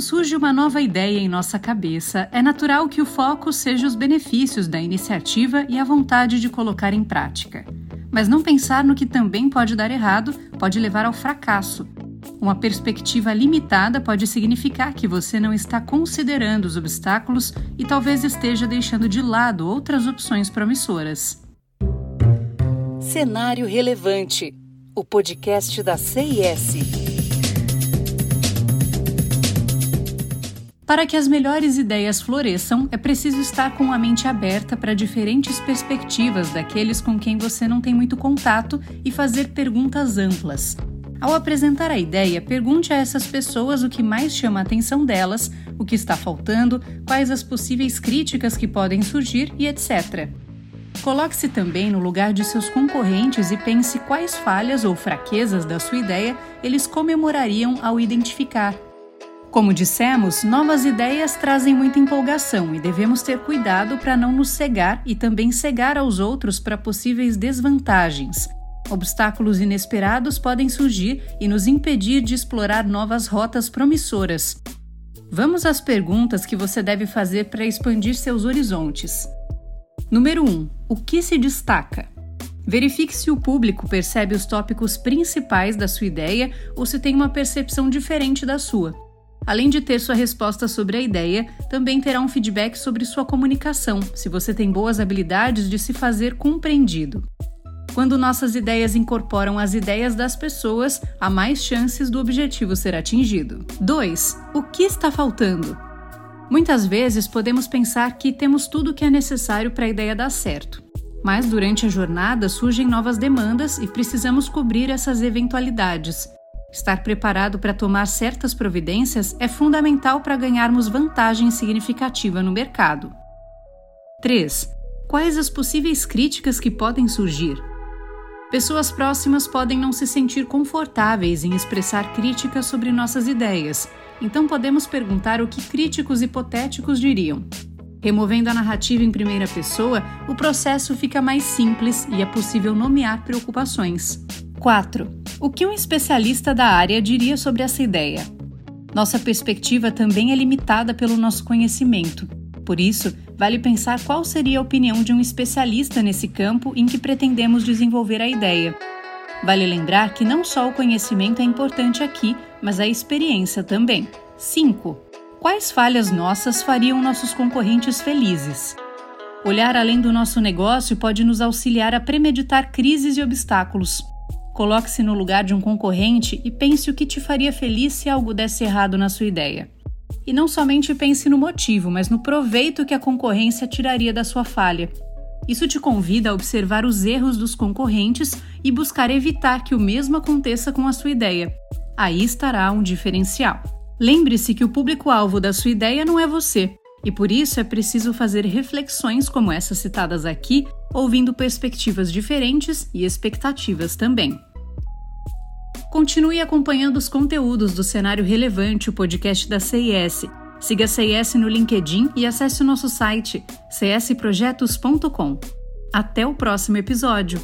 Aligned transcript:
surge 0.00 0.36
uma 0.36 0.52
nova 0.52 0.80
ideia 0.80 1.18
em 1.18 1.28
nossa 1.28 1.58
cabeça, 1.58 2.28
é 2.30 2.40
natural 2.40 2.88
que 2.88 3.02
o 3.02 3.06
foco 3.06 3.52
seja 3.52 3.86
os 3.86 3.94
benefícios 3.94 4.68
da 4.68 4.80
iniciativa 4.80 5.66
e 5.68 5.78
a 5.78 5.84
vontade 5.84 6.40
de 6.40 6.48
colocar 6.48 6.92
em 6.92 7.02
prática. 7.02 7.64
Mas 8.10 8.28
não 8.28 8.42
pensar 8.42 8.84
no 8.84 8.94
que 8.94 9.06
também 9.06 9.50
pode 9.50 9.74
dar 9.74 9.90
errado 9.90 10.32
pode 10.58 10.78
levar 10.78 11.04
ao 11.04 11.12
fracasso. 11.12 11.86
Uma 12.40 12.54
perspectiva 12.54 13.32
limitada 13.32 14.00
pode 14.00 14.26
significar 14.26 14.94
que 14.94 15.08
você 15.08 15.40
não 15.40 15.52
está 15.52 15.80
considerando 15.80 16.66
os 16.66 16.76
obstáculos 16.76 17.52
e 17.76 17.84
talvez 17.84 18.22
esteja 18.22 18.66
deixando 18.66 19.08
de 19.08 19.20
lado 19.20 19.66
outras 19.66 20.06
opções 20.06 20.48
promissoras. 20.48 21.42
Cenário 23.00 23.66
Relevante 23.66 24.54
o 24.94 25.02
podcast 25.02 25.82
da 25.82 25.96
CIS. 25.96 27.01
Para 30.92 31.06
que 31.06 31.16
as 31.16 31.26
melhores 31.26 31.78
ideias 31.78 32.20
floresçam, 32.20 32.86
é 32.92 32.98
preciso 32.98 33.40
estar 33.40 33.74
com 33.78 33.94
a 33.94 33.98
mente 33.98 34.28
aberta 34.28 34.76
para 34.76 34.92
diferentes 34.92 35.58
perspectivas 35.60 36.50
daqueles 36.50 37.00
com 37.00 37.18
quem 37.18 37.38
você 37.38 37.66
não 37.66 37.80
tem 37.80 37.94
muito 37.94 38.14
contato 38.14 38.78
e 39.02 39.10
fazer 39.10 39.48
perguntas 39.52 40.18
amplas. 40.18 40.76
Ao 41.18 41.34
apresentar 41.34 41.90
a 41.90 41.98
ideia, 41.98 42.42
pergunte 42.42 42.92
a 42.92 42.96
essas 42.96 43.26
pessoas 43.26 43.82
o 43.82 43.88
que 43.88 44.02
mais 44.02 44.36
chama 44.36 44.60
a 44.60 44.62
atenção 44.64 45.02
delas, 45.02 45.50
o 45.78 45.84
que 45.86 45.94
está 45.94 46.14
faltando, 46.14 46.78
quais 47.06 47.30
as 47.30 47.42
possíveis 47.42 47.98
críticas 47.98 48.54
que 48.54 48.68
podem 48.68 49.00
surgir 49.00 49.50
e 49.58 49.66
etc. 49.66 50.28
Coloque-se 51.00 51.48
também 51.48 51.90
no 51.90 52.00
lugar 52.00 52.34
de 52.34 52.44
seus 52.44 52.68
concorrentes 52.68 53.50
e 53.50 53.56
pense 53.56 53.98
quais 54.00 54.36
falhas 54.36 54.84
ou 54.84 54.94
fraquezas 54.94 55.64
da 55.64 55.80
sua 55.80 55.96
ideia 55.96 56.36
eles 56.62 56.86
comemorariam 56.86 57.78
ao 57.80 57.98
identificar. 57.98 58.74
Como 59.52 59.74
dissemos, 59.74 60.42
novas 60.44 60.86
ideias 60.86 61.36
trazem 61.36 61.74
muita 61.74 61.98
empolgação 61.98 62.74
e 62.74 62.80
devemos 62.80 63.20
ter 63.20 63.38
cuidado 63.40 63.98
para 63.98 64.16
não 64.16 64.32
nos 64.32 64.48
cegar 64.48 65.02
e 65.04 65.14
também 65.14 65.52
cegar 65.52 65.98
aos 65.98 66.18
outros 66.18 66.58
para 66.58 66.78
possíveis 66.78 67.36
desvantagens. 67.36 68.48
Obstáculos 68.88 69.60
inesperados 69.60 70.38
podem 70.38 70.70
surgir 70.70 71.22
e 71.38 71.46
nos 71.46 71.66
impedir 71.66 72.22
de 72.22 72.34
explorar 72.34 72.88
novas 72.88 73.26
rotas 73.26 73.68
promissoras. 73.68 74.56
Vamos 75.30 75.66
às 75.66 75.82
perguntas 75.82 76.46
que 76.46 76.56
você 76.56 76.82
deve 76.82 77.04
fazer 77.04 77.50
para 77.50 77.66
expandir 77.66 78.14
seus 78.14 78.46
horizontes. 78.46 79.28
Número 80.10 80.42
1. 80.42 80.70
O 80.88 80.96
que 80.96 81.20
se 81.20 81.36
destaca? 81.36 82.08
Verifique 82.66 83.14
se 83.14 83.30
o 83.30 83.36
público 83.36 83.86
percebe 83.86 84.34
os 84.34 84.46
tópicos 84.46 84.96
principais 84.96 85.76
da 85.76 85.86
sua 85.86 86.06
ideia 86.06 86.50
ou 86.74 86.86
se 86.86 86.98
tem 86.98 87.14
uma 87.14 87.28
percepção 87.28 87.90
diferente 87.90 88.46
da 88.46 88.58
sua. 88.58 89.01
Além 89.46 89.68
de 89.68 89.80
ter 89.80 89.98
sua 89.98 90.14
resposta 90.14 90.68
sobre 90.68 90.96
a 90.96 91.00
ideia, 91.00 91.46
também 91.68 92.00
terá 92.00 92.20
um 92.20 92.28
feedback 92.28 92.76
sobre 92.76 93.04
sua 93.04 93.24
comunicação, 93.24 94.00
se 94.14 94.28
você 94.28 94.54
tem 94.54 94.70
boas 94.70 95.00
habilidades 95.00 95.68
de 95.68 95.78
se 95.78 95.92
fazer 95.92 96.36
compreendido. 96.36 97.22
Quando 97.94 98.16
nossas 98.16 98.54
ideias 98.54 98.94
incorporam 98.94 99.58
as 99.58 99.74
ideias 99.74 100.14
das 100.14 100.34
pessoas, 100.34 101.00
há 101.20 101.28
mais 101.28 101.62
chances 101.62 102.08
do 102.08 102.18
objetivo 102.18 102.74
ser 102.74 102.94
atingido. 102.94 103.66
2. 103.80 104.38
O 104.54 104.62
que 104.62 104.84
está 104.84 105.10
faltando? 105.10 105.76
Muitas 106.50 106.86
vezes 106.86 107.26
podemos 107.26 107.66
pensar 107.66 108.16
que 108.16 108.32
temos 108.32 108.66
tudo 108.66 108.92
o 108.92 108.94
que 108.94 109.04
é 109.04 109.10
necessário 109.10 109.70
para 109.70 109.84
a 109.84 109.88
ideia 109.88 110.16
dar 110.16 110.30
certo. 110.30 110.82
Mas 111.22 111.46
durante 111.46 111.84
a 111.84 111.88
jornada 111.88 112.48
surgem 112.48 112.86
novas 112.86 113.18
demandas 113.18 113.78
e 113.78 113.86
precisamos 113.86 114.48
cobrir 114.48 114.90
essas 114.90 115.20
eventualidades. 115.20 116.28
Estar 116.72 117.02
preparado 117.02 117.58
para 117.58 117.74
tomar 117.74 118.06
certas 118.06 118.54
providências 118.54 119.36
é 119.38 119.46
fundamental 119.46 120.22
para 120.22 120.36
ganharmos 120.36 120.88
vantagem 120.88 121.50
significativa 121.50 122.42
no 122.42 122.50
mercado. 122.50 123.12
3. 124.22 124.70
Quais 125.06 125.36
as 125.36 125.50
possíveis 125.50 126.06
críticas 126.06 126.58
que 126.58 126.70
podem 126.70 127.06
surgir? 127.06 127.62
Pessoas 128.50 128.90
próximas 128.90 129.46
podem 129.46 129.78
não 129.78 129.92
se 129.92 130.06
sentir 130.06 130.46
confortáveis 130.46 131.44
em 131.44 131.54
expressar 131.54 132.14
críticas 132.14 132.64
sobre 132.64 132.90
nossas 132.90 133.28
ideias, 133.28 133.86
então 134.20 134.46
podemos 134.46 134.86
perguntar 134.86 135.42
o 135.42 135.48
que 135.48 135.60
críticos 135.60 136.22
hipotéticos 136.22 136.98
diriam. 136.98 137.44
Removendo 138.02 138.48
a 138.48 138.54
narrativa 138.54 139.02
em 139.02 139.12
primeira 139.12 139.46
pessoa, 139.46 140.02
o 140.26 140.34
processo 140.34 140.96
fica 140.96 141.20
mais 141.20 141.42
simples 141.42 142.08
e 142.10 142.22
é 142.22 142.26
possível 142.26 142.74
nomear 142.74 143.24
preocupações. 143.24 144.24
4. 144.58 145.21
O 145.42 145.50
que 145.50 145.66
um 145.66 145.72
especialista 145.72 146.54
da 146.54 146.66
área 146.66 147.02
diria 147.02 147.36
sobre 147.36 147.64
essa 147.64 147.82
ideia? 147.82 148.24
Nossa 148.94 149.18
perspectiva 149.18 149.90
também 149.90 150.30
é 150.30 150.36
limitada 150.36 150.94
pelo 150.94 151.16
nosso 151.16 151.42
conhecimento. 151.42 152.28
Por 152.64 152.78
isso, 152.78 153.12
vale 153.36 153.58
pensar 153.58 153.98
qual 154.04 154.24
seria 154.24 154.60
a 154.60 154.62
opinião 154.62 155.02
de 155.02 155.12
um 155.12 155.18
especialista 155.18 156.00
nesse 156.00 156.28
campo 156.28 156.72
em 156.76 156.86
que 156.86 156.96
pretendemos 156.96 157.64
desenvolver 157.64 158.22
a 158.22 158.28
ideia. 158.28 158.72
Vale 159.42 159.66
lembrar 159.66 160.14
que 160.14 160.24
não 160.24 160.44
só 160.44 160.68
o 160.68 160.72
conhecimento 160.72 161.42
é 161.42 161.44
importante 161.44 162.04
aqui, 162.04 162.36
mas 162.62 162.78
a 162.78 162.86
experiência 162.86 163.64
também. 163.64 164.06
5. 164.38 164.96
Quais 165.40 165.72
falhas 165.72 166.12
nossas 166.12 166.62
fariam 166.62 167.02
nossos 167.02 167.34
concorrentes 167.34 168.00
felizes? 168.00 168.76
Olhar 169.44 169.74
além 169.74 170.00
do 170.00 170.12
nosso 170.12 170.40
negócio 170.40 170.96
pode 170.96 171.24
nos 171.24 171.40
auxiliar 171.40 171.96
a 171.96 172.00
premeditar 172.00 172.70
crises 172.70 173.16
e 173.16 173.22
obstáculos. 173.24 174.11
Coloque-se 174.52 175.02
no 175.02 175.14
lugar 175.14 175.44
de 175.44 175.54
um 175.54 175.60
concorrente 175.60 176.40
e 176.44 176.50
pense 176.50 176.90
o 176.90 176.94
que 176.94 177.06
te 177.06 177.20
faria 177.20 177.52
feliz 177.52 177.92
se 177.94 178.08
algo 178.08 178.34
desse 178.34 178.64
errado 178.64 178.98
na 178.98 179.08
sua 179.08 179.26
ideia. 179.26 179.70
E 180.26 180.32
não 180.32 180.46
somente 180.46 180.94
pense 180.94 181.28
no 181.28 181.38
motivo, 181.38 181.90
mas 181.90 182.08
no 182.08 182.22
proveito 182.22 182.84
que 182.84 182.94
a 182.94 182.98
concorrência 182.98 183.66
tiraria 183.66 184.12
da 184.12 184.24
sua 184.24 184.44
falha. 184.44 184.90
Isso 185.48 185.66
te 185.66 185.80
convida 185.80 186.30
a 186.30 186.34
observar 186.34 186.84
os 186.84 187.04
erros 187.04 187.36
dos 187.36 187.54
concorrentes 187.54 188.40
e 188.62 188.70
buscar 188.70 189.10
evitar 189.10 189.64
que 189.64 189.74
o 189.74 189.80
mesmo 189.80 190.16
aconteça 190.16 190.70
com 190.70 190.86
a 190.86 190.92
sua 190.92 191.10
ideia. 191.10 191.52
Aí 191.96 192.22
estará 192.22 192.70
um 192.70 192.82
diferencial. 192.82 193.60
Lembre-se 193.98 194.54
que 194.54 194.64
o 194.64 194.68
público-alvo 194.68 195.40
da 195.40 195.52
sua 195.52 195.70
ideia 195.70 196.04
não 196.04 196.18
é 196.18 196.26
você, 196.26 196.76
e 197.04 197.10
por 197.10 197.32
isso 197.32 197.58
é 197.58 197.64
preciso 197.64 198.12
fazer 198.12 198.46
reflexões 198.46 199.28
como 199.28 199.50
essas 199.50 199.78
citadas 199.78 200.24
aqui, 200.24 200.66
ouvindo 200.92 201.34
perspectivas 201.34 202.12
diferentes 202.12 202.88
e 202.94 203.04
expectativas 203.04 203.96
também. 203.96 204.38
Continue 205.90 206.40
acompanhando 206.40 206.96
os 206.96 207.08
conteúdos 207.08 207.74
do 207.74 207.84
Cenário 207.84 208.24
Relevante, 208.24 208.88
o 208.88 208.92
podcast 208.92 209.48
da 209.48 209.60
CIS. 209.60 210.24
Siga 210.58 210.84
a 210.84 210.88
CIS 210.88 211.34
no 211.34 211.48
LinkedIn 211.48 212.10
e 212.16 212.24
acesse 212.24 212.62
o 212.62 212.64
nosso 212.64 212.88
site 212.88 213.44
csprojetos.com. 213.68 215.38
Até 215.92 216.26
o 216.26 216.32
próximo 216.32 216.78
episódio! 216.78 217.40